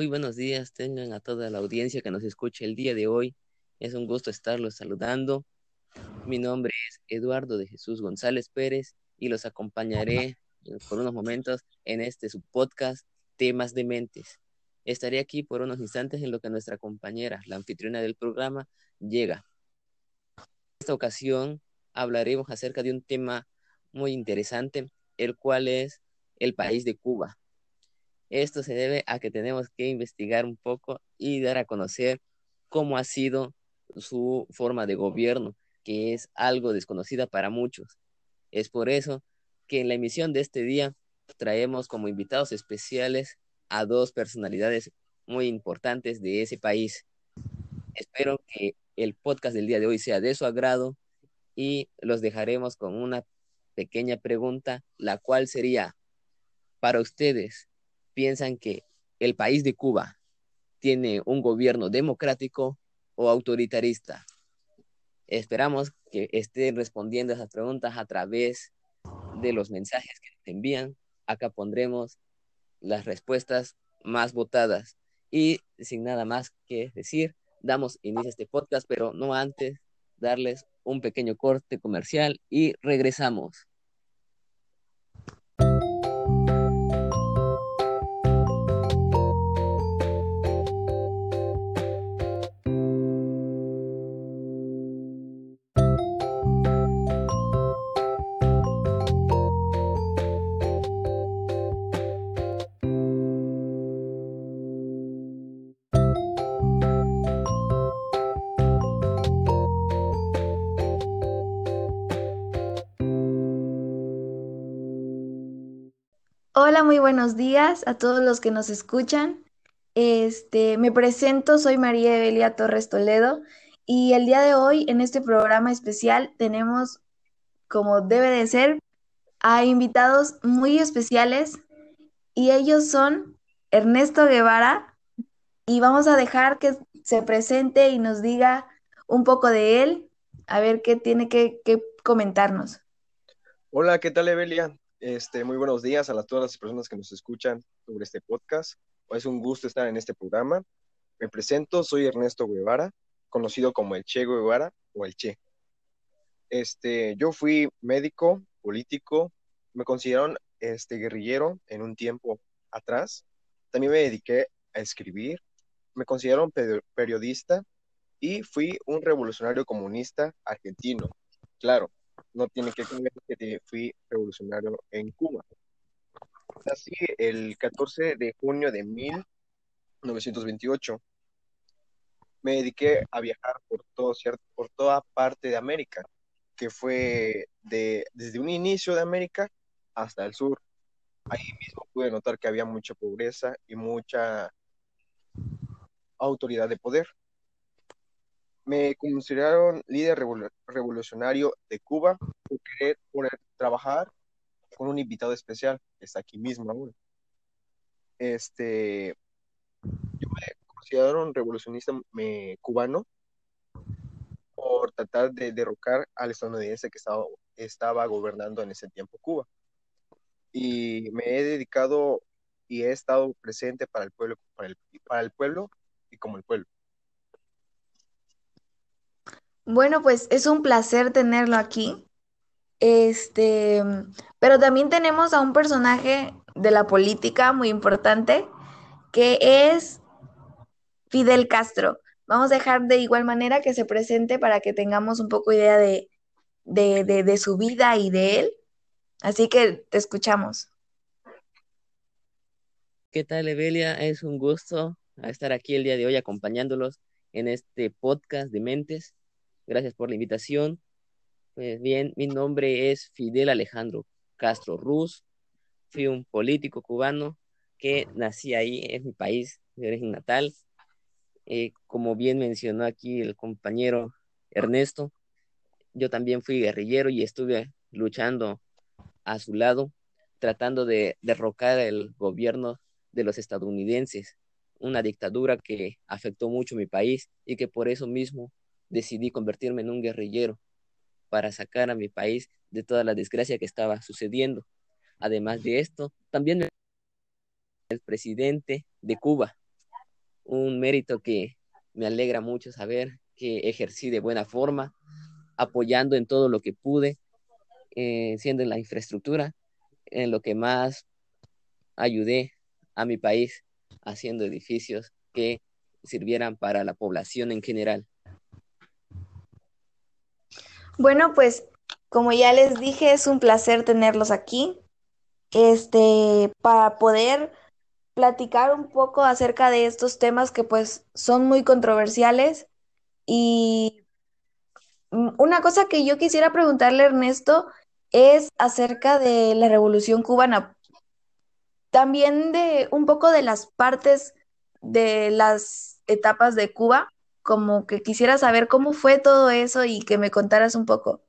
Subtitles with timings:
[0.00, 3.36] muy buenos días tengan a toda la audiencia que nos escucha el día de hoy.
[3.80, 5.44] Es un gusto estarlos saludando.
[6.24, 10.38] Mi nombre es Eduardo de Jesús González Pérez y los acompañaré
[10.88, 13.06] por unos momentos en este subpodcast
[13.36, 14.40] Temas de Mentes.
[14.86, 19.44] Estaré aquí por unos instantes en lo que nuestra compañera, la anfitriona del programa, llega.
[20.38, 20.44] En
[20.80, 21.60] esta ocasión
[21.92, 23.46] hablaremos acerca de un tema
[23.92, 26.00] muy interesante, el cual es
[26.36, 27.36] el país de Cuba.
[28.30, 32.20] Esto se debe a que tenemos que investigar un poco y dar a conocer
[32.68, 33.54] cómo ha sido
[33.96, 37.98] su forma de gobierno, que es algo desconocida para muchos.
[38.52, 39.22] Es por eso
[39.66, 40.94] que en la emisión de este día
[41.36, 43.36] traemos como invitados especiales
[43.68, 44.92] a dos personalidades
[45.26, 47.06] muy importantes de ese país.
[47.94, 50.96] Espero que el podcast del día de hoy sea de su agrado
[51.56, 53.24] y los dejaremos con una
[53.74, 55.96] pequeña pregunta, la cual sería,
[56.80, 57.69] para ustedes,
[58.14, 58.84] ¿piensan que
[59.18, 60.18] el país de Cuba
[60.78, 62.78] tiene un gobierno democrático
[63.14, 64.26] o autoritarista?
[65.26, 68.72] Esperamos que estén respondiendo a esas preguntas a través
[69.40, 70.96] de los mensajes que nos envían.
[71.26, 72.18] Acá pondremos
[72.80, 74.96] las respuestas más votadas.
[75.30, 79.78] Y sin nada más que decir, damos inicio a este podcast, pero no antes
[80.16, 83.69] darles un pequeño corte comercial y regresamos.
[116.90, 119.44] Muy buenos días a todos los que nos escuchan.
[119.94, 123.42] Este, me presento, soy María Evelia Torres Toledo
[123.86, 126.98] y el día de hoy en este programa especial tenemos,
[127.68, 128.80] como debe de ser,
[129.38, 131.60] a invitados muy especiales
[132.34, 133.38] y ellos son
[133.70, 134.98] Ernesto Guevara
[135.66, 138.66] y vamos a dejar que se presente y nos diga
[139.06, 140.10] un poco de él,
[140.48, 142.80] a ver qué tiene que, que comentarnos.
[143.70, 144.76] Hola, ¿qué tal Evelia?
[145.00, 148.74] Este, muy buenos días a todas las personas que nos escuchan sobre este podcast.
[149.08, 150.62] Es un gusto estar en este programa.
[151.18, 152.90] Me presento, soy Ernesto Guevara,
[153.30, 155.38] conocido como el Che Guevara o el Che.
[156.50, 159.32] Este, yo fui médico, político,
[159.72, 162.38] me consideraron este, guerrillero en un tiempo
[162.70, 163.24] atrás.
[163.70, 165.40] También me dediqué a escribir,
[165.94, 166.52] me consideraron
[166.94, 167.62] periodista
[168.18, 171.08] y fui un revolucionario comunista argentino.
[171.58, 171.90] Claro,
[172.34, 172.84] no tiene que
[173.26, 175.44] que fui revolucionario en Cuba.
[176.66, 181.00] Así, el 14 de junio de 1928,
[182.42, 184.12] me dediqué a viajar por, todo,
[184.54, 186.02] por toda parte de América,
[186.56, 189.50] que fue de, desde un inicio de América
[189.94, 190.62] hasta el sur.
[191.24, 194.50] Ahí mismo pude notar que había mucha pobreza y mucha
[196.18, 197.06] autoridad de poder
[198.64, 200.22] me consideraron líder
[200.66, 202.98] revolucionario de Cuba por querer
[203.56, 204.10] trabajar
[204.76, 206.92] con un invitado especial que está aquí mismo ahora.
[208.18, 209.16] Este,
[209.82, 211.92] yo me considero revolucionista
[212.60, 213.06] cubano
[214.54, 217.24] por tratar de derrocar al estadounidense que estaba,
[217.56, 219.46] estaba gobernando en ese tiempo Cuba.
[220.52, 222.22] Y me he dedicado
[222.68, 224.36] y he estado presente para el pueblo,
[225.06, 225.70] para el pueblo
[226.10, 226.66] y como el pueblo.
[229.72, 232.04] Bueno, pues es un placer tenerlo aquí.
[232.80, 233.82] Este,
[234.40, 238.46] pero también tenemos a un personaje de la política muy importante
[239.12, 240.00] que es
[241.08, 242.00] Fidel Castro.
[242.26, 245.78] Vamos a dejar de igual manera que se presente para que tengamos un poco idea
[245.78, 246.08] de,
[246.64, 248.52] de su vida y de él.
[249.22, 250.68] Así que te escuchamos.
[253.12, 253.94] ¿Qué tal, Evelia?
[253.94, 256.98] Es un gusto estar aquí el día de hoy acompañándolos
[257.32, 259.14] en este podcast de Mentes.
[259.70, 260.80] Gracias por la invitación.
[261.54, 265.22] Pues bien, mi nombre es Fidel Alejandro Castro Ruz.
[265.90, 267.38] Fui un político cubano
[267.78, 270.52] que nací ahí, en mi país de origen natal.
[271.46, 274.12] Eh, como bien mencionó aquí el compañero
[274.50, 275.12] Ernesto,
[275.94, 278.60] yo también fui guerrillero y estuve luchando
[279.22, 279.92] a su lado,
[280.40, 282.80] tratando de derrocar el gobierno
[283.12, 284.36] de los estadounidenses,
[284.80, 288.50] una dictadura que afectó mucho mi país y que por eso mismo
[288.90, 290.60] decidí convertirme en un guerrillero
[291.30, 294.66] para sacar a mi país de toda la desgracia que estaba sucediendo.
[295.18, 296.68] Además de esto, también
[297.88, 299.56] el presidente de Cuba,
[300.44, 301.56] un mérito que
[301.94, 304.94] me alegra mucho saber que ejercí de buena forma,
[305.56, 307.18] apoyando en todo lo que pude,
[307.96, 309.54] eh, siendo en la infraestructura,
[310.06, 311.06] en lo que más
[311.96, 312.52] ayudé
[312.94, 313.64] a mi país,
[314.02, 315.60] haciendo edificios que
[316.02, 318.06] sirvieran para la población en general.
[321.00, 321.66] Bueno, pues
[322.10, 324.78] como ya les dije, es un placer tenerlos aquí,
[325.50, 327.54] este, para poder
[328.12, 332.66] platicar un poco acerca de estos temas que pues son muy controversiales.
[333.24, 334.04] Y
[335.10, 337.66] una cosa que yo quisiera preguntarle Ernesto
[338.12, 340.76] es acerca de la Revolución cubana,
[341.88, 344.34] también de un poco de las partes
[344.82, 347.08] de las etapas de Cuba,
[347.42, 351.22] como que quisiera saber cómo fue todo eso y que me contaras un poco.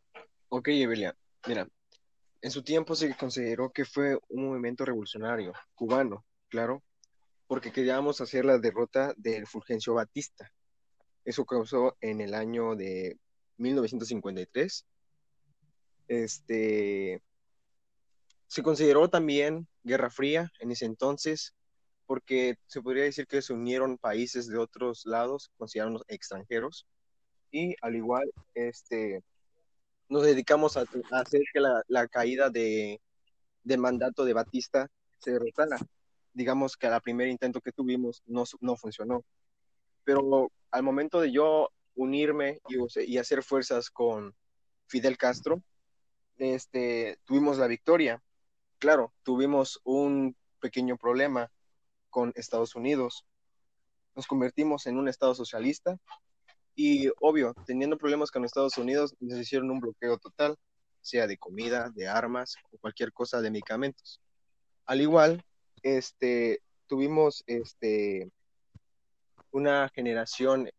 [0.49, 1.15] Ok, Evelia,
[1.47, 1.67] mira,
[2.41, 6.83] en su tiempo se consideró que fue un movimiento revolucionario cubano, claro,
[7.47, 10.51] porque queríamos hacer la derrota del Fulgencio Batista.
[11.23, 13.19] Eso causó en el año de
[13.57, 14.85] 1953.
[16.07, 17.21] Este,
[18.47, 21.53] se consideró también Guerra Fría en ese entonces,
[22.11, 26.85] porque se podría decir que se unieron países de otros lados, considerados extranjeros,
[27.51, 29.23] y al igual, este,
[30.09, 30.81] nos dedicamos a,
[31.11, 32.99] hacer que la, caída de,
[33.63, 35.77] del mandato de Batista se derrotara.
[36.33, 39.23] Digamos que al primer intento que tuvimos no, no funcionó.
[40.03, 42.75] Pero al momento de yo unirme y,
[43.05, 44.35] y hacer fuerzas con
[44.85, 45.63] Fidel Castro,
[46.35, 48.21] este, tuvimos la victoria.
[48.79, 51.49] Claro, tuvimos un pequeño problema
[52.11, 53.25] con Estados Unidos.
[54.15, 55.97] Nos convertimos en un Estado socialista
[56.75, 60.55] y obvio, teniendo problemas con Estados Unidos, nos hicieron un bloqueo total,
[61.01, 64.21] sea de comida, de armas o cualquier cosa de medicamentos.
[64.85, 65.43] Al igual,
[65.81, 68.29] este, tuvimos este,
[69.51, 70.69] una generación,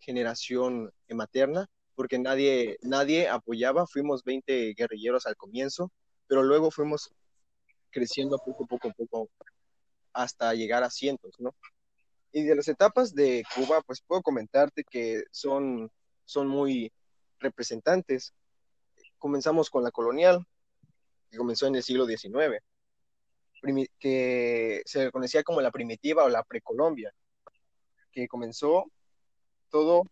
[0.00, 5.90] generación materna, porque nadie, nadie apoyaba, fuimos 20 guerrilleros al comienzo,
[6.26, 7.12] pero luego fuimos
[7.90, 9.30] creciendo poco, poco, poco,
[10.12, 11.54] hasta llegar a cientos, ¿no?
[12.32, 15.90] Y de las etapas de Cuba, pues puedo comentarte que son,
[16.24, 16.92] son muy
[17.38, 18.34] representantes.
[19.18, 20.44] Comenzamos con la colonial,
[21.30, 22.62] que comenzó en el siglo XIX,
[23.98, 27.12] que se conocía como la primitiva o la precolombia,
[28.12, 28.90] que comenzó
[29.70, 30.04] todo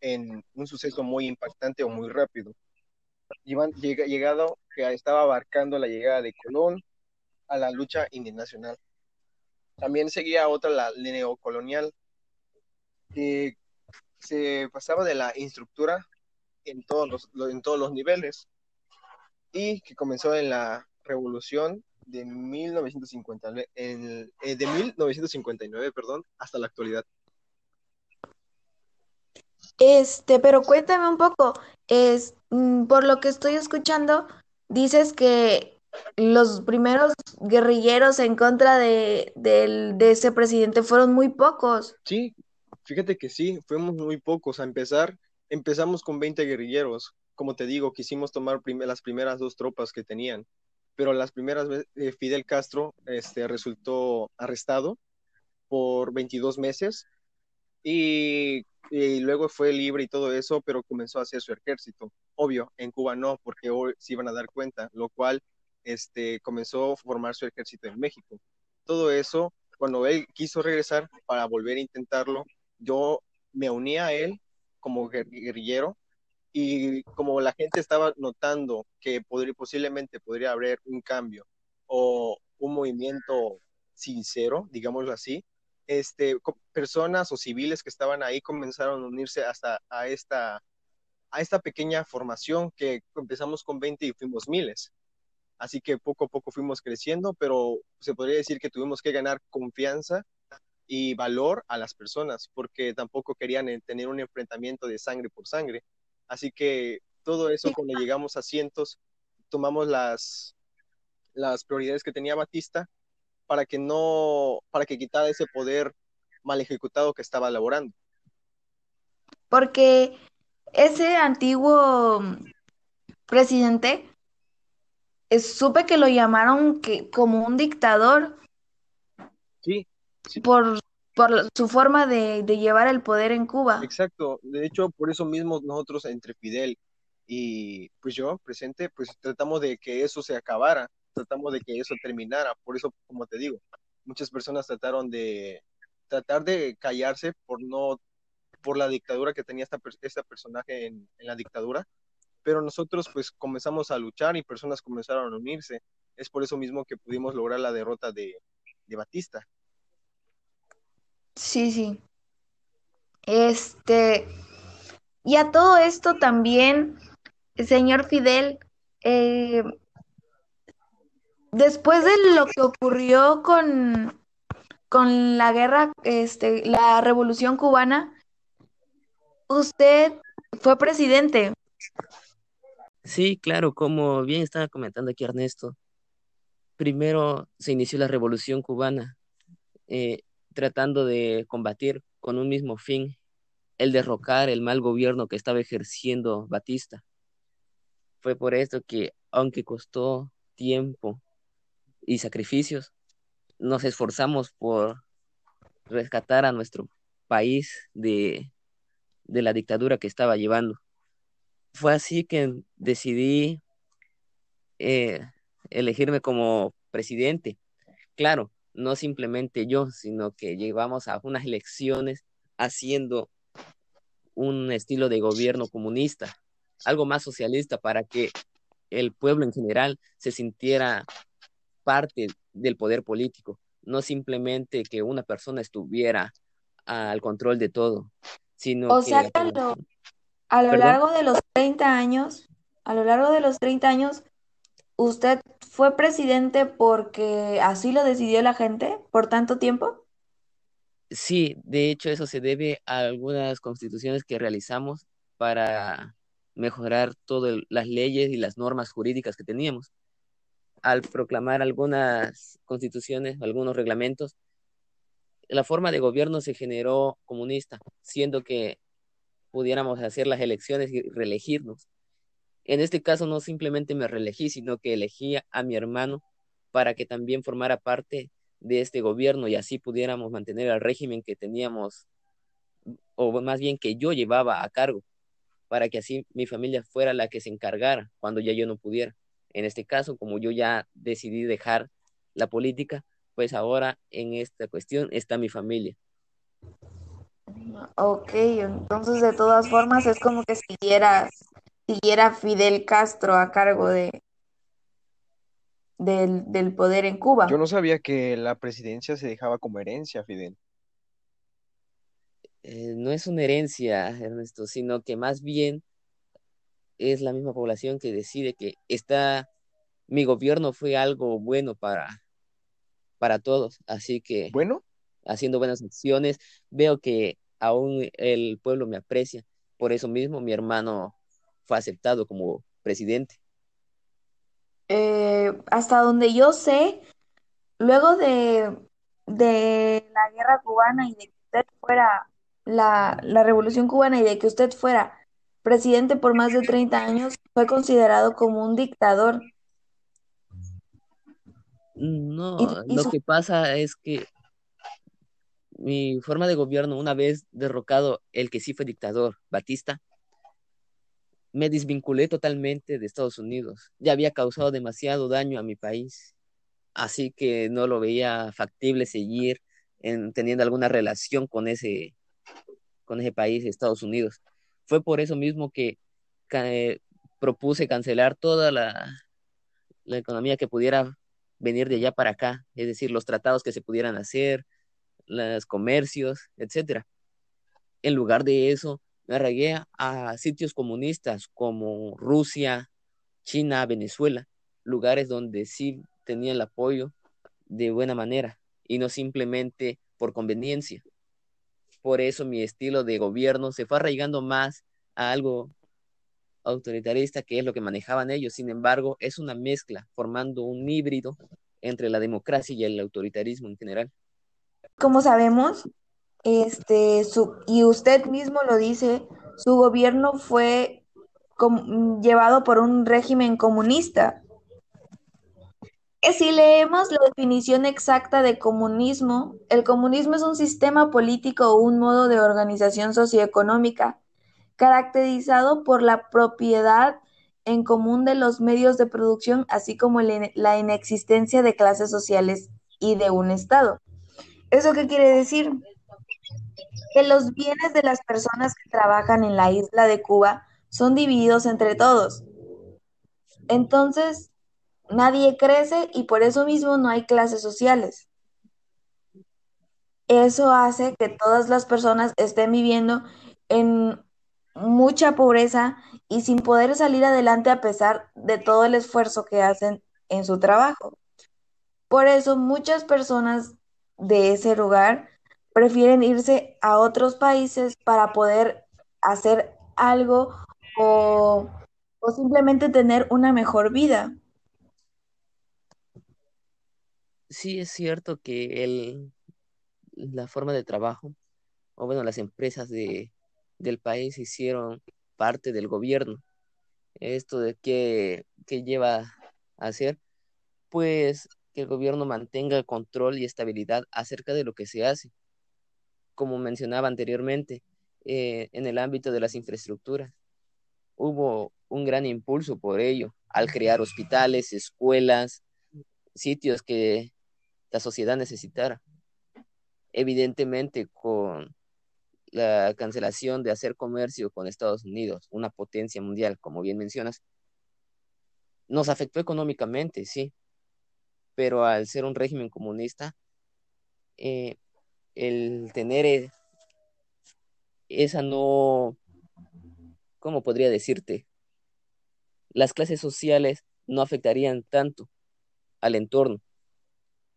[0.00, 2.52] en un suceso muy impactante o muy rápido.
[3.44, 6.82] llegado que estaba abarcando la llegada de Colón
[7.48, 8.76] a la lucha internacional.
[9.78, 11.92] También seguía otra, la neocolonial,
[13.14, 13.56] que
[14.18, 16.04] se pasaba de la instructura
[16.64, 18.48] en todos los, en todos los niveles
[19.52, 26.66] y que comenzó en la revolución de 1950, en, eh, de 1959, perdón, hasta la
[26.66, 27.04] actualidad.
[29.78, 31.54] Este, pero cuéntame un poco,
[31.86, 34.26] es, mm, por lo que estoy escuchando,
[34.68, 35.77] dices que
[36.16, 39.32] los primeros guerrilleros en contra de,
[40.00, 41.96] ese presidente fueron muy pocos.
[42.04, 42.34] Sí,
[42.84, 44.60] fíjate que sí, fuimos muy pocos.
[44.60, 45.16] A empezar,
[45.48, 47.14] empezamos con 20 guerrilleros.
[47.34, 50.46] Como te digo, quisimos tomar las primeras dos tropas que tenían,
[50.96, 54.98] pero las primeras eh, Fidel Castro este, resultó arrestado
[55.68, 57.06] por 22 meses
[57.84, 62.10] y, y, luego fue libre y todo eso, pero comenzó a hacer su ejército.
[62.34, 65.40] Obvio, en Cuba no, porque hoy se iban a dar cuenta, lo cual
[65.84, 68.38] este, comenzó a formar su ejército en México.
[68.84, 72.44] Todo eso, cuando él quiso regresar para volver a intentarlo,
[72.78, 73.20] yo
[73.52, 74.40] me uní a él
[74.80, 75.96] como guerrillero
[76.52, 79.22] y como la gente estaba notando que
[79.56, 81.46] posiblemente podría haber un cambio
[81.86, 83.60] o un movimiento
[83.94, 85.44] sincero, digámoslo así,
[85.86, 86.36] este,
[86.72, 90.62] personas o civiles que estaban ahí comenzaron a unirse hasta a esta,
[91.30, 94.92] a esta pequeña formación que empezamos con 20 y fuimos miles.
[95.58, 99.40] Así que poco a poco fuimos creciendo, pero se podría decir que tuvimos que ganar
[99.50, 100.22] confianza
[100.86, 105.46] y valor a las personas, porque tampoco querían eh, tener un enfrentamiento de sangre por
[105.46, 105.82] sangre.
[106.28, 108.98] Así que todo eso, cuando llegamos a cientos,
[109.50, 110.54] tomamos las,
[111.34, 112.88] las prioridades que tenía Batista
[113.46, 115.92] para que no, para que quitara ese poder
[116.42, 117.94] mal ejecutado que estaba elaborando.
[119.48, 120.16] Porque
[120.72, 122.22] ese antiguo
[123.26, 124.08] presidente
[125.38, 128.38] supe que lo llamaron que, como un dictador.
[129.60, 129.86] Sí.
[130.42, 130.80] Por,
[131.14, 133.80] por su forma de, llevar el poder en Cuba.
[133.82, 134.40] Exacto.
[134.42, 136.78] De hecho, por eso mismo nosotros entre Fidel
[137.26, 141.94] y pues yo presente, pues tratamos de que eso se acabara, tratamos de que eso
[142.02, 142.54] terminara.
[142.64, 143.58] Por eso, como te digo,
[144.04, 145.62] muchas personas trataron de,
[146.08, 148.00] tratar de callarse por no,
[148.62, 151.86] por la dictadura que tenía esta, este personaje en, en la dictadura,
[152.48, 155.82] pero nosotros pues comenzamos a luchar y personas comenzaron a unirse.
[156.16, 158.38] Es por eso mismo que pudimos lograr la derrota de,
[158.86, 159.46] de Batista.
[161.36, 162.00] Sí, sí.
[163.26, 164.26] Este,
[165.24, 166.98] y a todo esto también,
[167.54, 168.58] señor Fidel,
[169.02, 169.62] eh,
[171.52, 174.18] después de lo que ocurrió con,
[174.88, 178.18] con la guerra, este, la revolución cubana,
[179.48, 180.14] usted
[180.62, 181.52] fue presidente.
[183.08, 185.78] Sí, claro, como bien estaba comentando aquí Ernesto,
[186.76, 189.16] primero se inició la revolución cubana,
[189.86, 190.20] eh,
[190.52, 193.16] tratando de combatir con un mismo fin
[193.78, 197.02] el derrocar el mal gobierno que estaba ejerciendo Batista.
[198.20, 201.18] Fue por esto que, aunque costó tiempo
[202.02, 202.92] y sacrificios,
[203.58, 205.02] nos esforzamos por
[205.86, 206.90] rescatar a nuestro
[207.26, 208.52] país de,
[209.24, 210.78] de la dictadura que estaba llevando.
[211.78, 213.62] Fue así que decidí
[214.80, 215.20] eh,
[215.70, 217.56] elegirme como presidente.
[218.16, 222.24] Claro, no simplemente yo, sino que llevamos a unas elecciones
[222.56, 223.30] haciendo
[224.34, 226.34] un estilo de gobierno comunista,
[226.84, 228.30] algo más socialista para que
[228.90, 231.04] el pueblo en general se sintiera
[231.84, 236.32] parte del poder político, no simplemente que una persona estuviera
[236.86, 238.10] al control de todo,
[238.56, 239.10] sino o que...
[239.10, 239.30] sea,
[240.48, 242.48] a lo largo de los 30 años,
[242.84, 244.22] a lo largo de los 30 años,
[244.96, 250.04] ¿usted fue presidente porque así lo decidió la gente por tanto tiempo?
[251.10, 256.16] Sí, de hecho eso se debe a algunas constituciones que realizamos para
[256.54, 259.92] mejorar todas las leyes y las normas jurídicas que teníamos.
[260.82, 264.36] Al proclamar algunas constituciones, algunos reglamentos,
[265.48, 268.78] la forma de gobierno se generó comunista, siendo que
[269.58, 271.88] pudiéramos hacer las elecciones y reelegirnos.
[272.62, 276.22] En este caso no simplemente me reelegí, sino que elegí a mi hermano
[276.70, 281.34] para que también formara parte de este gobierno y así pudiéramos mantener el régimen que
[281.34, 282.06] teníamos,
[283.16, 285.02] o más bien que yo llevaba a cargo,
[285.66, 289.16] para que así mi familia fuera la que se encargara cuando ya yo no pudiera.
[289.54, 291.90] En este caso, como yo ya decidí dejar
[292.34, 295.96] la política, pues ahora en esta cuestión está mi familia.
[297.96, 301.28] Ok, entonces de todas formas es como que siguiera,
[301.86, 304.10] siguiera Fidel Castro a cargo de,
[305.98, 307.46] del, del poder en Cuba.
[307.50, 310.56] Yo no sabía que la presidencia se dejaba como herencia, Fidel.
[312.62, 315.82] Eh, no es una herencia, Ernesto, sino que más bien
[316.98, 319.48] es la misma población que decide que está,
[320.06, 322.22] mi gobierno fue algo bueno para,
[323.18, 324.84] para todos, así que Bueno,
[325.24, 326.38] haciendo buenas acciones,
[326.70, 329.44] veo que aún el pueblo me aprecia,
[329.76, 331.14] por eso mismo mi hermano
[331.66, 333.36] fue aceptado como presidente.
[334.88, 337.02] Eh, hasta donde yo sé,
[337.78, 338.76] luego de,
[339.26, 342.28] de la guerra cubana y de que usted fuera
[342.64, 345.14] la, la revolución cubana y de que usted fuera
[345.62, 349.42] presidente por más de 30 años, fue considerado como un dictador.
[351.94, 354.26] No, Y, y lo su- que pasa es que
[355.78, 360.02] mi forma de gobierno, una vez derrocado el que sí fue dictador, Batista,
[361.52, 363.92] me desvinculé totalmente de Estados Unidos.
[363.98, 366.34] Ya había causado demasiado daño a mi país,
[366.94, 369.62] así que no lo veía factible seguir
[370.00, 372.14] en- teniendo alguna relación con ese,
[373.04, 374.42] con ese país, Estados Unidos.
[374.86, 375.98] Fue por eso mismo que
[376.52, 376.98] eh,
[377.38, 379.14] propuse cancelar toda la
[380.06, 381.16] economía que pudiera
[381.60, 384.64] venir de allá para acá, es decir, los tratados que se pudieran hacer,
[385.28, 387.06] los comercios, etcétera.
[388.02, 392.90] En lugar de eso, me arraigué a sitios comunistas como Rusia,
[393.44, 394.48] China, Venezuela,
[394.84, 397.12] lugares donde sí tenía el apoyo
[397.66, 401.02] de buena manera y no simplemente por conveniencia.
[402.02, 405.70] Por eso mi estilo de gobierno se fue arraigando más a algo
[406.64, 408.54] autoritarista, que es lo que manejaban ellos.
[408.54, 411.36] Sin embargo, es una mezcla, formando un híbrido
[411.80, 414.10] entre la democracia y el autoritarismo en general.
[414.98, 415.88] Como sabemos,
[416.42, 417.22] este,
[417.66, 419.26] y usted mismo lo dice,
[419.56, 421.04] su gobierno fue
[422.22, 424.42] llevado por un régimen comunista.
[426.36, 431.98] Si leemos la definición exacta de comunismo, el comunismo es un sistema político o un
[431.98, 434.18] modo de organización socioeconómica
[434.76, 437.20] caracterizado por la propiedad
[437.64, 443.16] en común de los medios de producción, así como la inexistencia de clases sociales y
[443.16, 444.00] de un Estado.
[444.70, 445.72] ¿Eso qué quiere decir?
[447.12, 451.66] que los bienes de las personas que trabajan en la isla de Cuba son divididos
[451.66, 452.44] entre todos.
[453.68, 454.50] Entonces,
[455.10, 458.28] nadie crece y por eso mismo no hay clases sociales.
[460.28, 463.22] Eso hace que todas las personas estén viviendo
[463.68, 464.22] en
[464.74, 465.96] mucha pobreza
[466.28, 470.60] y sin poder salir adelante a pesar de todo el esfuerzo que hacen en su
[470.60, 471.18] trabajo.
[472.08, 473.77] Por eso muchas personas
[474.18, 475.28] de ese lugar
[475.72, 478.84] prefieren irse a otros países para poder
[479.20, 480.54] hacer algo
[480.98, 481.70] o,
[482.34, 484.36] simplemente tener una mejor vida.
[487.48, 489.32] Sí, es cierto que el,
[490.12, 491.34] la forma de trabajo,
[491.94, 493.32] o bueno, las empresas de,
[493.78, 495.00] del país hicieron
[495.36, 496.42] parte del gobierno.
[497.14, 499.16] Esto de qué, qué lleva
[499.78, 500.18] a hacer,
[500.90, 505.30] pues que el gobierno mantenga control y estabilidad acerca de lo que se hace.
[506.34, 507.82] Como mencionaba anteriormente,
[508.24, 510.32] eh, en el ámbito de las infraestructuras,
[511.16, 515.62] hubo un gran impulso por ello, al crear hospitales, escuelas,
[516.34, 517.32] sitios que
[517.90, 519.00] la sociedad necesitara.
[520.12, 521.74] Evidentemente, con
[522.50, 527.42] la cancelación de hacer comercio con Estados Unidos, una potencia mundial, como bien mencionas,
[528.88, 530.52] nos afectó económicamente, sí,
[531.58, 533.34] pero al ser un régimen comunista,
[534.36, 534.76] eh,
[535.34, 536.52] el tener e,
[538.08, 539.16] esa no,
[540.38, 541.48] ¿cómo podría decirte?
[542.68, 545.28] Las clases sociales no afectarían tanto
[546.00, 546.60] al entorno,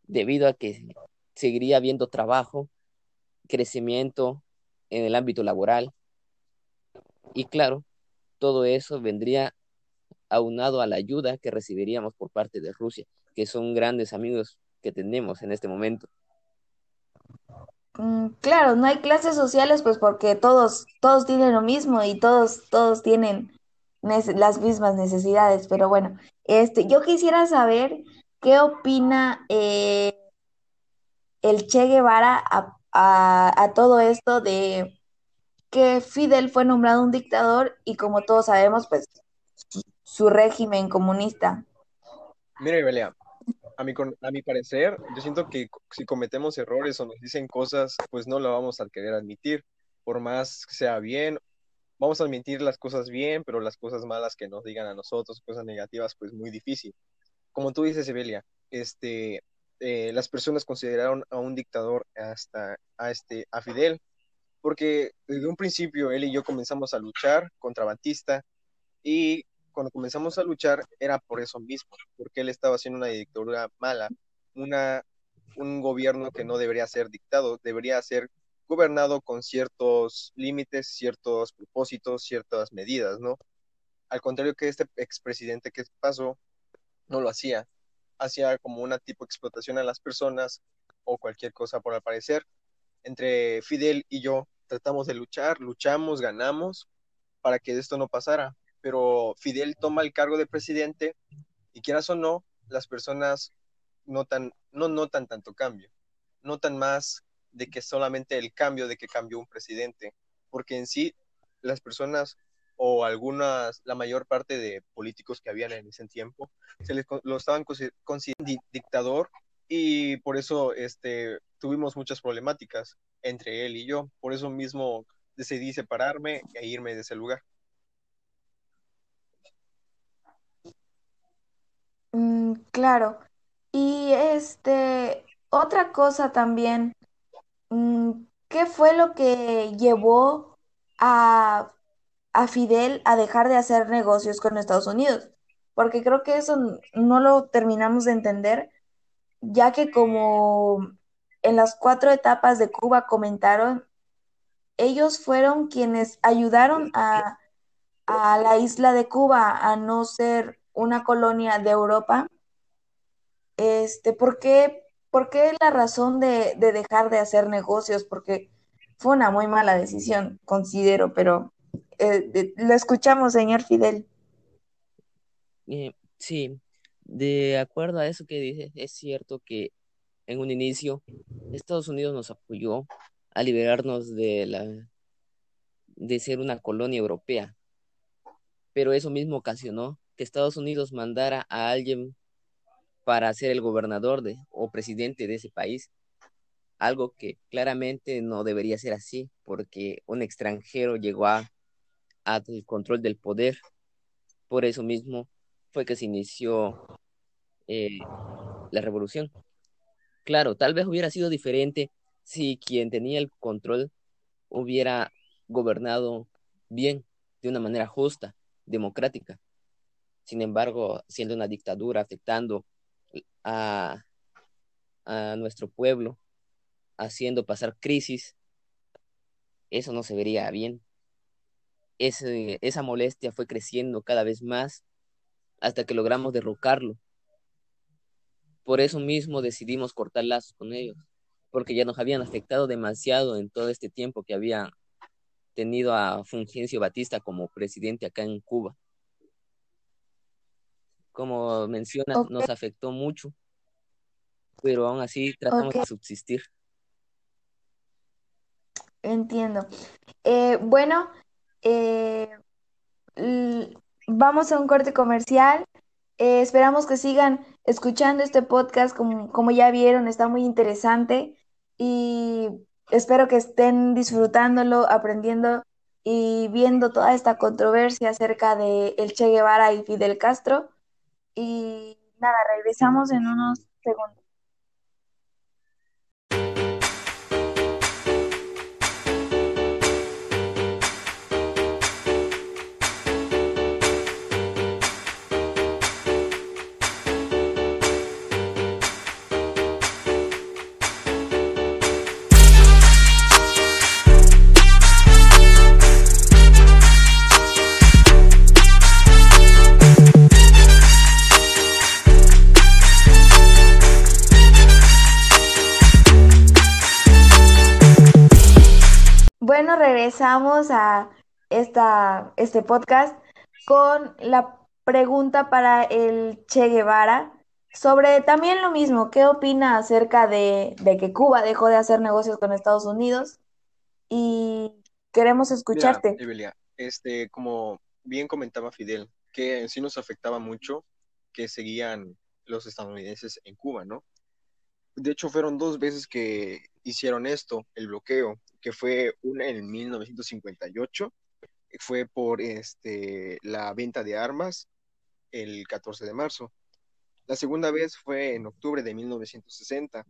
[0.08, 0.84] debido a que
[1.36, 2.70] seguiría habiendo trabajo,
[3.48, 4.44] crecimiento
[4.90, 5.94] en el ámbito laboral.
[7.36, 7.86] Y claro,
[8.40, 9.54] todo eso vendría
[10.28, 14.92] aunado a la ayuda que recibiríamos por parte de Rusia, que son grandes amigos que
[14.92, 16.08] tenemos en este momento.
[17.98, 22.70] Mm, claro, no hay clases sociales, pues porque todos, todos tienen lo mismo y todos,
[22.70, 23.52] todos tienen
[24.02, 25.68] las mismas necesidades.
[25.68, 28.04] Pero bueno, este, yo quisiera saber
[28.42, 30.18] qué opina eh,
[31.42, 32.44] el Che Guevara
[32.94, 34.98] a todo esto de
[35.72, 39.06] que Fidel fue nombrado un dictador y como todos sabemos, pues
[40.04, 41.64] su régimen comunista.
[42.60, 43.16] Mire, Belia,
[43.82, 47.98] a mi, a mi parecer, yo siento que si cometemos errores o nos dicen cosas,
[48.12, 49.64] pues no lo vamos a querer admitir,
[50.04, 51.40] por más que sea bien,
[51.98, 55.42] vamos a admitir las cosas bien, pero las cosas malas que nos digan a nosotros,
[55.44, 56.94] cosas negativas, pues muy difícil.
[57.52, 59.44] Como tú dices, Evelia, este,
[59.80, 64.00] eh, las personas consideraron a un dictador hasta a, este, a Fidel,
[64.62, 68.44] porque desde un principio él y yo comenzamos a luchar contra Batista
[69.02, 73.70] y cuando comenzamos a luchar era por eso mismo, porque él estaba haciendo una dictadura
[73.80, 74.10] mala,
[74.56, 75.04] una,
[75.56, 78.30] un gobierno que no debería ser dictado, debería ser
[78.68, 83.38] gobernado con ciertos límites, ciertos propósitos, ciertas medidas, ¿no?
[84.10, 86.38] Al contrario que este expresidente que pasó,
[87.08, 87.68] no lo hacía.
[88.18, 90.62] Hacía como una tipo de explotación a las personas
[91.04, 92.46] o cualquier cosa por aparecer.
[93.04, 96.88] Entre Fidel y yo tratamos de luchar, luchamos, ganamos
[97.42, 101.16] para que esto no pasara pero Fidel toma el cargo de presidente
[101.74, 103.54] y quieras o no, las personas
[104.06, 105.90] notan, no notan tanto cambio,
[106.44, 110.14] notan más de que solamente el cambio de que cambió un presidente,
[110.50, 111.14] porque en sí
[111.62, 112.38] las personas
[112.76, 116.50] o algunas, la mayor parte de políticos que habían en ese tiempo,
[116.82, 117.64] se les, lo estaban
[118.04, 119.30] considerando dictador
[119.68, 124.10] y por eso este, tuvimos muchas problemáticas entre él y yo.
[124.20, 127.44] Por eso mismo decidí separarme e irme de ese lugar.
[132.52, 133.20] Mm, claro.
[133.72, 136.94] Y este, otra cosa también,
[137.70, 138.12] mm,
[138.50, 140.60] ¿qué fue lo que llevó
[141.00, 141.74] a,
[142.34, 145.30] a Fidel a dejar de hacer negocios con Estados Unidos?
[145.76, 146.58] Porque creo que eso
[146.96, 148.72] no lo terminamos de entender,
[149.42, 150.92] ya que como
[151.44, 153.86] en las cuatro etapas de Cuba comentaron,
[154.78, 157.40] ellos fueron quienes ayudaron a,
[158.08, 162.28] a la isla de Cuba a no ser una colonia de Europa,
[163.62, 168.04] este, ¿por qué, por qué la razón de, dejar de hacer negocios?
[168.04, 168.50] Porque
[168.98, 171.54] fue una muy mala decisión, considero, pero
[171.98, 174.06] eh, lo escuchamos, señor Fidel.
[175.68, 176.60] Eh, sí,
[177.04, 179.72] de acuerdo a eso que dices, es cierto que
[180.28, 181.04] en un inicio
[181.52, 182.86] Estados Unidos nos apoyó
[183.34, 184.88] a liberarnos de la
[185.96, 187.56] de ser una colonia europea,
[188.74, 192.16] pero eso mismo ocasionó Estados Unidos mandara a alguien
[193.12, 195.92] para ser el gobernador de, o presidente de ese país.
[196.80, 201.52] algo que claramente no debería ser así, porque un extranjero llegó a,
[202.24, 203.58] al control del poder.
[204.48, 205.28] Por eso mismo
[205.72, 206.86] fue que se inició
[207.68, 208.00] eh,
[208.72, 209.30] la revolución.
[210.24, 211.92] Claro, tal vez hubiera sido diferente
[212.24, 213.92] si quien tenía el control
[214.48, 215.12] hubiera
[215.50, 216.30] gobernado
[216.70, 217.04] bien,
[217.42, 219.38] de una manera justa, democrática.
[220.24, 222.64] Sin embargo, siendo una dictadura afectando
[223.44, 224.06] a,
[225.06, 226.18] a nuestro pueblo,
[226.98, 228.36] haciendo pasar crisis,
[229.70, 230.82] eso no se vería bien.
[231.98, 234.84] esa molestia fue creciendo cada vez más
[235.60, 236.98] hasta que logramos derrocarlo.
[238.64, 240.98] Por eso mismo decidimos cortar lazos con ellos,
[241.50, 244.72] porque ya nos habían afectado demasiado en todo este tiempo que había
[245.54, 248.76] tenido a Fulgencio Batista como presidente acá en Cuba.
[251.12, 253.34] Como mencionas, nos afectó mucho,
[254.62, 256.44] pero aún así tratamos de subsistir.
[259.04, 259.68] Entiendo.
[260.24, 261.10] Eh, bueno,
[261.62, 262.30] eh,
[264.08, 265.66] vamos a un corte comercial.
[266.18, 271.36] Eh, esperamos que sigan escuchando este podcast, como, como ya vieron, está muy interesante
[271.78, 272.50] y
[272.92, 275.64] espero que estén disfrutándolo, aprendiendo
[276.04, 280.70] y viendo toda esta controversia acerca de el Che Guevara y Fidel Castro.
[281.36, 284.21] Y nada, regresamos en unos segundos.
[320.02, 321.12] Regresamos a
[321.52, 323.16] esta, este podcast
[323.68, 327.32] con la pregunta para el Che Guevara
[327.72, 332.52] sobre también lo mismo, ¿qué opina acerca de, que Cuba dejó de hacer negocios con
[332.52, 333.40] Estados Unidos?
[334.10, 334.72] Y
[335.12, 336.18] queremos escucharte.
[336.78, 340.84] este, como bien comentaba Fidel, que en sí nos afectaba mucho
[341.32, 344.04] que seguían los estadounidenses en Cuba, ¿no?
[344.96, 351.14] De hecho, fueron dos veces que hicieron esto, el bloqueo, que fue una en 1958,
[351.80, 354.68] fue por este, la venta de armas
[355.32, 356.52] el 14 de marzo.
[357.28, 360.06] La segunda vez fue en octubre de 1960.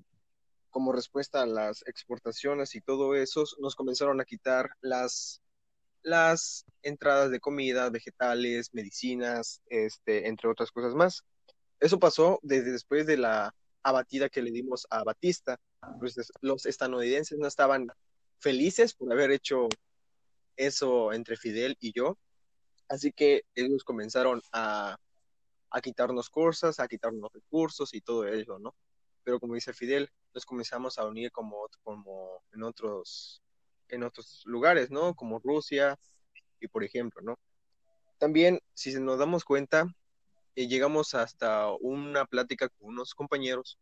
[0.69, 5.41] Como respuesta a las exportaciones y todo eso, nos comenzaron a quitar las,
[6.01, 11.23] las entradas de comida, vegetales, medicinas, este, entre otras cosas más.
[11.79, 15.59] Eso pasó desde después de la abatida que le dimos a Batista.
[15.99, 17.87] Pues, los estadounidenses no estaban
[18.39, 19.67] felices por haber hecho
[20.55, 22.17] eso entre Fidel y yo.
[22.87, 24.97] Así que ellos comenzaron a,
[25.69, 28.75] a quitarnos cosas, a quitarnos recursos y todo eso, ¿no?
[29.23, 33.41] Pero como dice Fidel, nos comenzamos a unir como, como en, otros,
[33.87, 35.13] en otros lugares, ¿no?
[35.15, 35.97] Como Rusia
[36.59, 37.39] y por ejemplo, ¿no?
[38.17, 39.87] También, si nos damos cuenta,
[40.55, 43.79] eh, llegamos hasta una plática con unos compañeros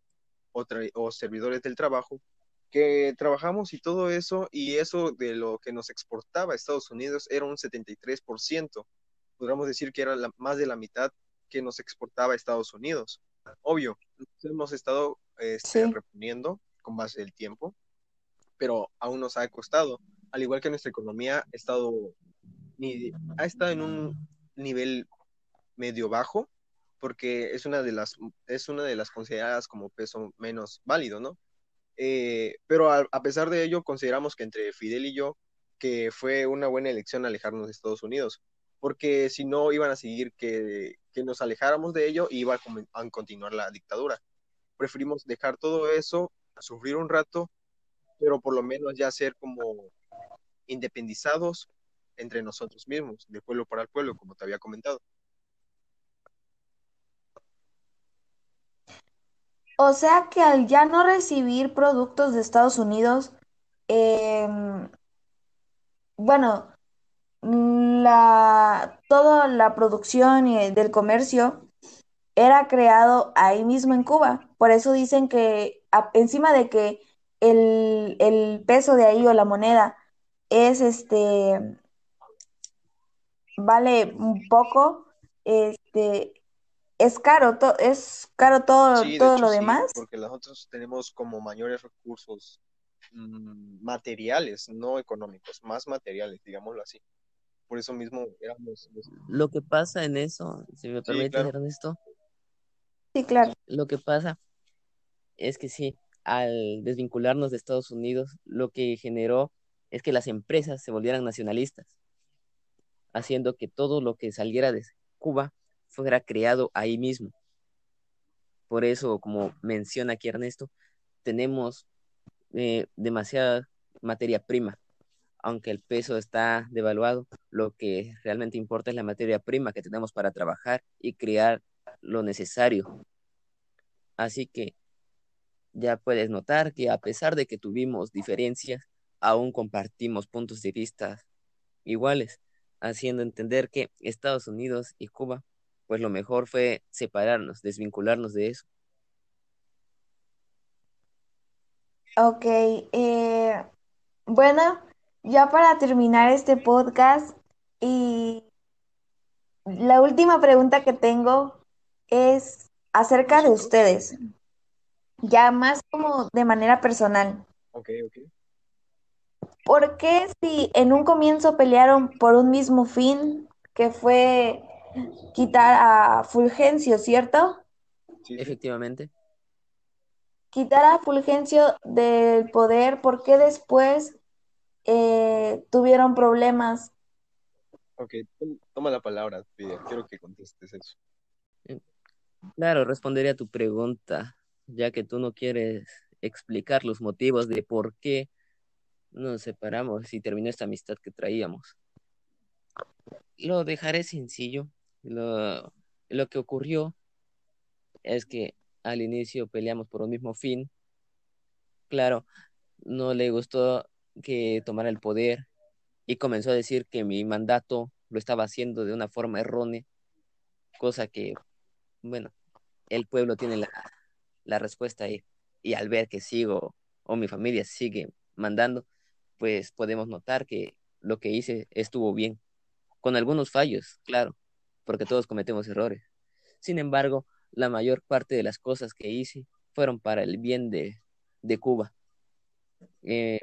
[0.51, 2.21] o, o servidores del trabajo
[2.71, 7.27] que trabajamos y todo eso, y eso de lo que nos exportaba a Estados Unidos
[7.29, 8.85] era un 73%.
[9.37, 11.11] Podríamos decir que era más de la mitad
[11.49, 13.21] que nos exportaba a Estados Unidos.
[13.61, 13.97] Obvio,
[14.43, 17.75] hemos estado este, reponiendo con base del tiempo,
[18.57, 19.99] pero aún nos ha costado.
[20.31, 21.91] Al igual que nuestra economía ha estado,
[23.37, 25.07] ha estado en un nivel
[25.75, 26.47] medio bajo,
[26.99, 28.15] porque es una de las,
[28.47, 31.37] es una de las consideradas como peso menos válido, ¿no?
[31.97, 35.37] Eh, pero a, pesar de ello, consideramos que entre Fidel y yo,
[35.77, 38.41] que fue una buena elección alejarnos de Estados Unidos,
[38.79, 42.59] porque si no iban a seguir que, que nos alejáramos de ello y iba a,
[42.93, 44.21] a, continuar la dictadura.
[44.77, 47.51] Preferimos dejar todo eso, sufrir un rato,
[48.19, 49.91] pero por lo menos ya ser como
[50.67, 51.69] independizados
[52.15, 55.01] entre nosotros mismos, de pueblo para el pueblo, como te había comentado.
[59.81, 63.31] O sea que al ya no recibir productos de Estados Unidos,
[63.87, 64.89] em,
[66.17, 66.67] bueno,
[67.41, 71.69] la, toda la producción del comercio
[72.35, 74.49] era creado ahí mismo en Cuba.
[74.57, 77.01] Por eso dicen que encima de que
[77.39, 79.97] el, el peso de ahí o la moneda
[80.49, 81.79] es este
[83.57, 85.05] vale un poco,
[85.45, 86.38] este
[86.99, 89.91] es caro, es caro todo, todo lo demás.
[89.95, 92.61] Porque nosotros tenemos como mayores recursos
[93.13, 97.01] mm, materiales, no económicos, más materiales, digámoslo así.
[97.69, 98.89] Por eso mismo éramos...
[99.29, 101.97] Lo que pasa en eso, si me permite, Ernesto.
[103.13, 103.53] Sí, claro.
[103.65, 104.37] Lo que pasa
[105.37, 109.53] es que sí, al desvincularnos de Estados Unidos, lo que generó
[109.89, 111.97] es que las empresas se volvieran nacionalistas,
[113.13, 114.83] haciendo que todo lo que saliera de
[115.17, 115.53] Cuba
[115.89, 117.31] fuera creado ahí mismo.
[118.67, 120.69] Por eso, como menciona aquí Ernesto,
[121.23, 121.87] tenemos
[122.53, 123.67] eh, demasiada
[124.01, 124.79] materia prima.
[125.41, 130.11] Aunque el peso está devaluado, lo que realmente importa es la materia prima que tenemos
[130.11, 131.61] para trabajar y crear
[132.01, 133.05] lo necesario.
[134.17, 134.75] Así que
[135.73, 138.83] ya puedes notar que a pesar de que tuvimos diferencias,
[139.21, 141.21] aún compartimos puntos de vista
[141.83, 142.39] iguales,
[142.81, 145.43] haciendo entender que Estados Unidos y Cuba,
[145.89, 148.63] pues lo mejor fue separarnos, desvincularnos de eso.
[152.15, 153.65] Ok, eh,
[154.27, 154.79] bueno,
[155.23, 157.35] ya para terminar este podcast
[157.79, 158.43] y
[159.65, 161.57] la última pregunta que tengo
[162.07, 164.15] es acerca de ustedes
[165.23, 167.47] ya más como de manera personal.
[167.71, 168.29] Ok, ok.
[169.65, 174.68] ¿Por qué si en un comienzo pelearon por un mismo fin, que fue
[175.33, 177.59] quitar a Fulgencio, ¿cierto?
[178.23, 179.09] Sí, efectivamente.
[180.49, 184.17] Quitar a Fulgencio del poder, ¿por qué después
[184.85, 186.91] eh, tuvieron problemas?
[187.95, 188.13] Ok,
[188.73, 190.97] toma la palabra, Quiero que contestes eso.
[192.55, 195.87] Claro, respondería a tu pregunta ya que tú no quieres
[196.21, 198.29] explicar los motivos de por qué
[199.11, 201.75] nos separamos y terminó esta amistad que traíamos.
[203.37, 204.69] Lo dejaré sencillo.
[205.03, 205.73] Lo,
[206.09, 206.93] lo que ocurrió
[208.03, 210.69] es que al inicio peleamos por un mismo fin.
[211.87, 212.25] Claro,
[212.83, 213.89] no le gustó
[214.21, 215.47] que tomara el poder
[216.05, 219.83] y comenzó a decir que mi mandato lo estaba haciendo de una forma errónea,
[220.79, 221.35] cosa que,
[222.01, 222.33] bueno,
[222.89, 223.69] el pueblo tiene la,
[224.43, 225.23] la respuesta y,
[225.61, 228.85] y al ver que sigo o mi familia sigue mandando,
[229.37, 232.39] pues podemos notar que lo que hice estuvo bien,
[233.01, 234.35] con algunos fallos, claro,
[234.89, 236.01] porque todos cometemos errores.
[236.59, 240.99] Sin embargo, la mayor parte de las cosas que hice fueron para el bien de,
[241.43, 241.93] de Cuba.
[243.03, 243.39] Eh,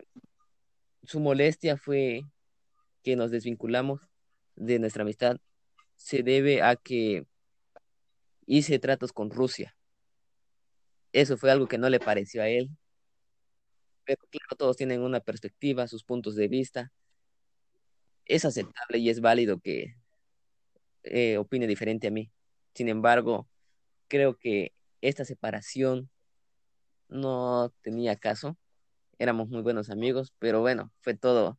[1.05, 2.23] su molestia fue
[3.05, 4.01] que nos desvinculamos
[4.57, 5.37] de nuestra amistad.
[5.95, 7.29] Se debe a que
[8.47, 9.77] hice tratos con Rusia.
[11.13, 12.71] Eso fue algo que no le pareció a él.
[14.05, 16.93] Pero claro, todos tienen una perspectiva, sus puntos de vista.
[18.25, 19.95] Es aceptable y es válido que
[21.07, 22.31] eh, opine diferente a mí.
[22.75, 23.49] Sin embargo,
[24.09, 26.11] creo que esta separación
[27.09, 28.57] no tenía caso.
[29.19, 31.59] Éramos muy buenos amigos, pero bueno, fue todo,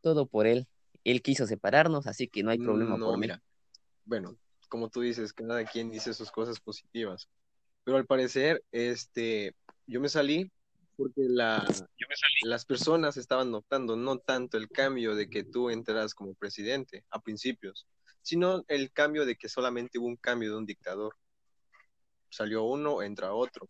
[0.00, 0.66] todo por él.
[1.04, 3.42] Él quiso separarnos, así que no hay problema no, por mira.
[4.04, 4.38] Bueno,
[4.68, 7.28] como tú dices, cada quien dice sus cosas positivas.
[7.84, 9.54] Pero al parecer, este,
[9.86, 10.50] yo me salí
[10.96, 11.66] porque la,
[12.42, 17.20] las personas estaban notando no tanto el cambio de que tú entras como presidente a
[17.20, 17.86] principios,
[18.22, 21.16] sino el cambio de que solamente hubo un cambio de un dictador.
[22.30, 23.68] Salió uno, entra otro.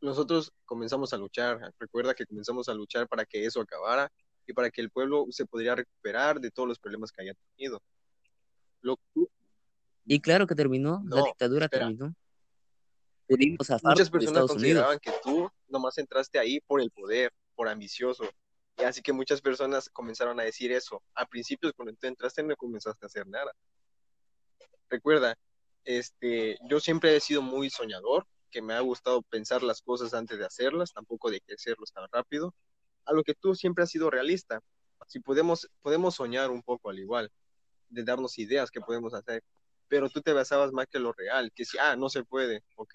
[0.00, 4.12] Nosotros comenzamos a luchar, recuerda que comenzamos a luchar para que eso acabara
[4.46, 7.82] y para que el pueblo se pudiera recuperar de todos los problemas que haya tenido.
[10.04, 12.14] Y claro que terminó, la dictadura terminó
[13.28, 18.24] Muchas personas consideraban que tú nomás entraste ahí por el poder, por ambicioso.
[18.78, 21.02] Y así que muchas personas comenzaron a decir eso.
[21.14, 23.52] A principios, cuando tú entraste, no comenzaste a hacer nada.
[24.90, 25.36] Recuerda,
[25.84, 30.38] este, yo siempre he sido muy soñador, que me ha gustado pensar las cosas antes
[30.38, 32.54] de hacerlas, tampoco de hacerlos tan rápido.
[33.04, 34.60] A lo que tú siempre has sido realista.
[35.06, 37.30] Si podemos, podemos soñar un poco al igual,
[37.88, 39.42] de darnos ideas que podemos hacer
[39.88, 42.94] pero tú te basabas más que lo real, que si, ah, no se puede, ok,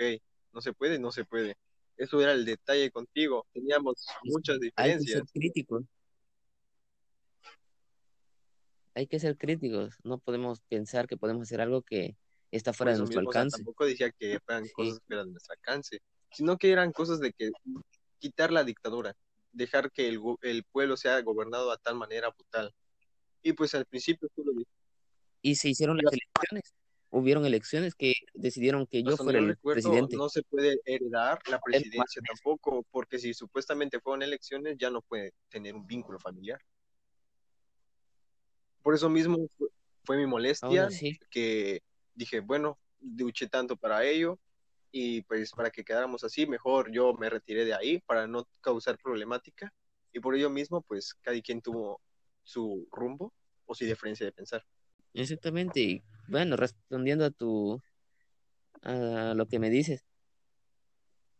[0.54, 1.58] no se puede, no se puede.
[1.98, 5.00] Eso era el detalle contigo, teníamos muchas diferencias.
[5.00, 5.84] Hay que ser críticos.
[8.94, 12.18] Hay que ser críticos, no podemos pensar que podemos hacer algo que
[12.52, 13.58] está fuera de nuestro alcance.
[13.58, 16.02] tampoco decía que eran cosas fuera de nuestro alcance,
[16.32, 17.52] sino que eran cosas de que
[18.20, 19.16] quitar la dictadura,
[19.54, 22.74] dejar que el, el pueblo sea gobernado a tal manera brutal.
[23.42, 24.74] Y pues al principio tú lo dijiste.
[25.42, 26.74] Y se hicieron las elecciones
[27.12, 30.16] hubieron elecciones que decidieron que yo fuera el presidente.
[30.16, 35.34] No se puede heredar la presidencia tampoco, porque si supuestamente fueron elecciones, ya no puede
[35.50, 36.60] tener un vínculo familiar.
[38.82, 39.38] Por eso mismo
[40.04, 40.90] fue, mi molestia,
[41.30, 41.84] que
[42.16, 44.40] dije, bueno, luché tanto para ello,
[44.92, 48.98] y pues para que quedáramos así, mejor yo me retiré de ahí para no causar
[48.98, 49.74] problemática
[50.12, 52.02] y por ello mismo pues cada quien tuvo
[52.44, 53.34] su rumbo
[53.66, 54.66] o su diferencia de pensar.
[55.14, 57.82] Exactamente, bueno, respondiendo a tu
[58.84, 60.06] a lo que me dices,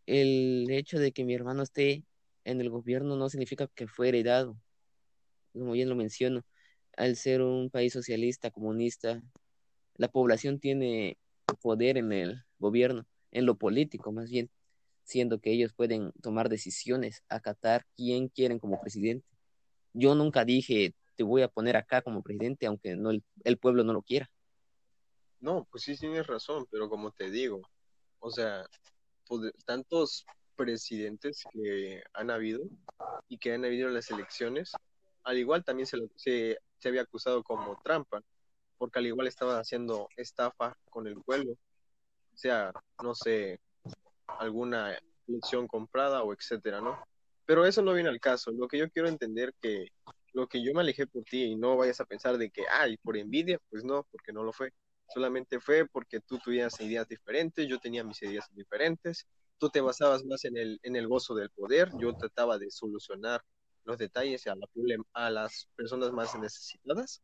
[0.06, 2.04] el hecho de que mi hermano esté
[2.44, 4.58] en el gobierno no significa que fue heredado,
[5.54, 6.44] como bien lo menciono,
[6.98, 9.22] al ser un país socialista, comunista,
[9.96, 11.18] la población tiene
[11.62, 14.50] poder en el gobierno, en lo político más bien,
[15.04, 19.26] siendo que ellos pueden tomar decisiones, acatar quién quieren como presidente.
[19.94, 23.84] Yo nunca dije, te voy a poner acá como presidente, aunque no el, el pueblo
[23.86, 24.30] no lo quiera.
[25.42, 27.62] No, pues sí tienes razón, pero como te digo,
[28.20, 28.66] o sea,
[29.66, 30.26] tantos
[30.56, 32.62] presidentes que han habido
[33.28, 34.72] y que han habido en las elecciones,
[35.24, 38.22] al igual también se, se, se había acusado como trampa,
[38.78, 42.72] porque al igual estaba haciendo estafa con el pueblo, o sea,
[43.04, 43.60] no sé,
[44.40, 47.00] alguna elección comprada o etcétera, ¿no?
[47.46, 48.52] Pero eso no viene al caso.
[48.52, 49.88] Lo que yo quiero entender que
[50.34, 52.98] lo que yo me alejé por ti y no vayas a pensar de que, ay,
[52.98, 54.72] por envidia, pues no, porque no lo fue.
[55.14, 60.24] Solamente fue porque tú tuvieras ideas diferentes, yo tenía mis ideas diferentes, tú te basabas
[60.24, 63.42] más en el, en el gozo del poder, yo trataba de solucionar
[63.84, 64.56] los detalles a,
[65.14, 67.22] a las personas más necesitadas,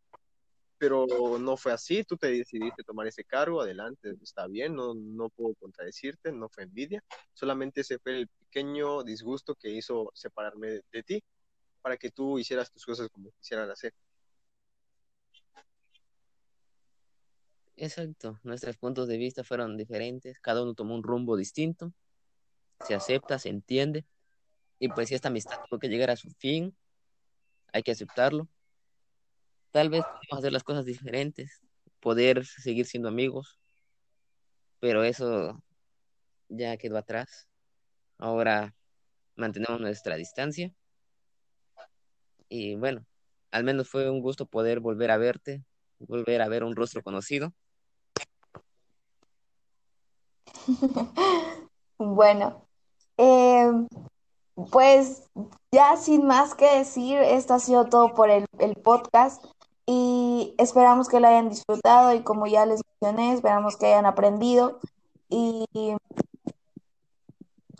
[0.77, 1.05] pero
[1.39, 5.55] no fue así, tú te decidiste tomar ese cargo, adelante, está bien, no, no puedo
[5.55, 11.03] contradecirte, no fue envidia, solamente ese fue el pequeño disgusto que hizo separarme de, de
[11.03, 11.23] ti
[11.81, 13.93] para que tú hicieras tus cosas como quisieran hacer.
[17.77, 21.93] Exacto, nuestros puntos de vista fueron diferentes, cada uno tomó un rumbo distinto,
[22.81, 24.05] se acepta, se entiende,
[24.79, 26.77] y pues si esta amistad tuvo que llegar a su fin,
[27.73, 28.49] hay que aceptarlo.
[29.71, 31.61] Tal vez podemos hacer las cosas diferentes,
[32.01, 33.59] poder seguir siendo amigos,
[34.79, 35.63] pero eso
[36.49, 37.47] ya quedó atrás.
[38.17, 38.75] Ahora
[39.35, 40.73] mantenemos nuestra distancia.
[42.49, 43.05] Y bueno,
[43.51, 45.63] al menos fue un gusto poder volver a verte,
[45.99, 47.53] volver a ver un rostro conocido.
[51.99, 52.61] Bueno,
[53.17, 53.71] eh,
[54.71, 55.23] pues
[55.71, 59.43] ya sin más que decir, esto ha sido todo por el, el, podcast
[59.87, 64.79] y esperamos que lo hayan disfrutado y como ya les mencioné, esperamos que hayan aprendido
[65.29, 65.65] y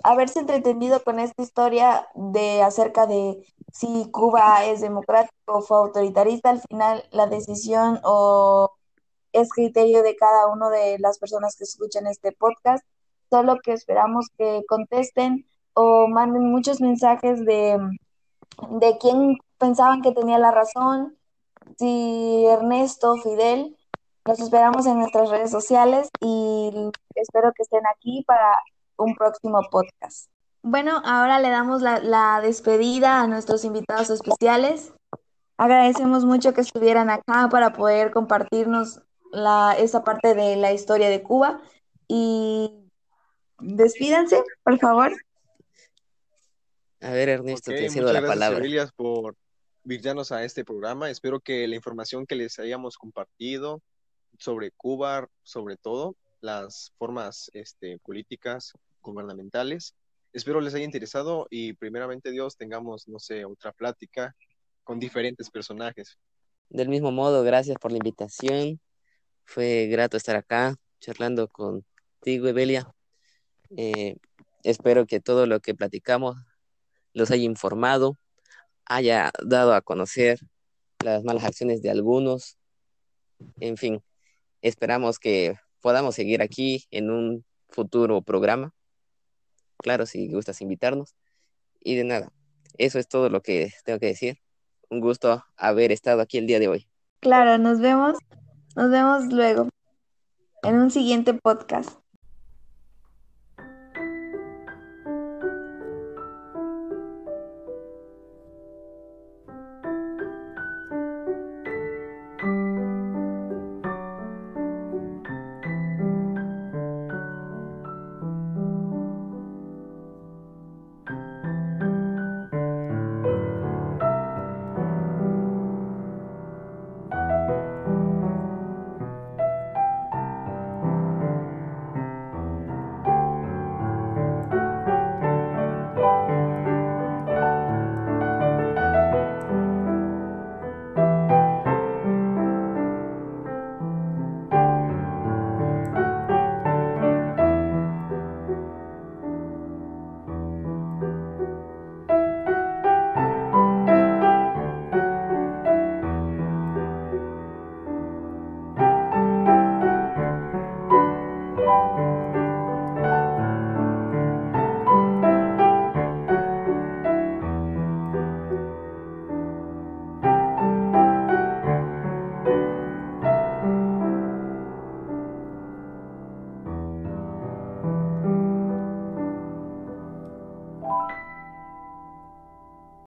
[0.04, 6.50] haberse entretenido con esta historia de acerca de si Cuba es democrático o fue autoritarista,
[6.50, 8.77] al final la decisión o
[9.42, 12.86] es criterio de cada una de las personas que escuchan este podcast.
[13.30, 17.78] Solo que esperamos que contesten o manden muchos mensajes de,
[18.70, 21.18] de quién pensaban que tenía la razón,
[21.78, 23.78] si Ernesto, Fidel.
[24.26, 26.72] Los esperamos en nuestras redes sociales y
[27.16, 28.58] espero que estén aquí para
[28.98, 30.30] un próximo podcast.
[30.64, 34.94] Bueno, ahora le damos la, la despedida a nuestros invitados especiales.
[35.58, 41.24] Agradecemos mucho que estuvieran acá para poder compartirnos la, esa parte de la historia de
[41.24, 41.62] Cuba.
[42.08, 42.72] Y
[43.60, 45.12] despídanse, por favor.
[47.02, 48.60] A ver, Ernesto, okay, te cedo la palabra.
[48.60, 49.36] Gracias por
[49.84, 51.10] invitarnos a este programa.
[51.10, 53.82] Espero que la información que les hayamos compartido
[54.40, 59.96] sobre Cuba, sobre todo las formas este, políticas, gubernamentales,
[60.34, 64.36] espero les haya interesado y primeramente Dios tengamos, no sé, otra plática
[64.84, 66.18] con diferentes personajes.
[66.70, 68.80] Del mismo modo, gracias por la invitación.
[69.48, 72.94] Fue grato estar acá charlando contigo, Evelia.
[73.78, 74.18] Eh,
[74.64, 76.36] espero que todo lo que platicamos
[77.14, 78.18] los haya informado,
[78.86, 80.40] haya dado a conocer
[81.00, 82.58] las malas acciones de algunos.
[83.62, 84.04] En fin,
[84.62, 88.74] esperamos que podamos seguir aquí en un futuro programa.
[89.78, 91.16] Claro, si gustas invitarnos.
[91.80, 92.34] Y de nada,
[92.78, 94.40] eso es todo lo que tengo que decir.
[94.90, 96.90] Un gusto haber estado aquí el día de hoy.
[97.22, 98.18] Claro, nos vemos.
[98.78, 99.70] Nos vemos luego
[100.62, 102.00] en un siguiente podcast.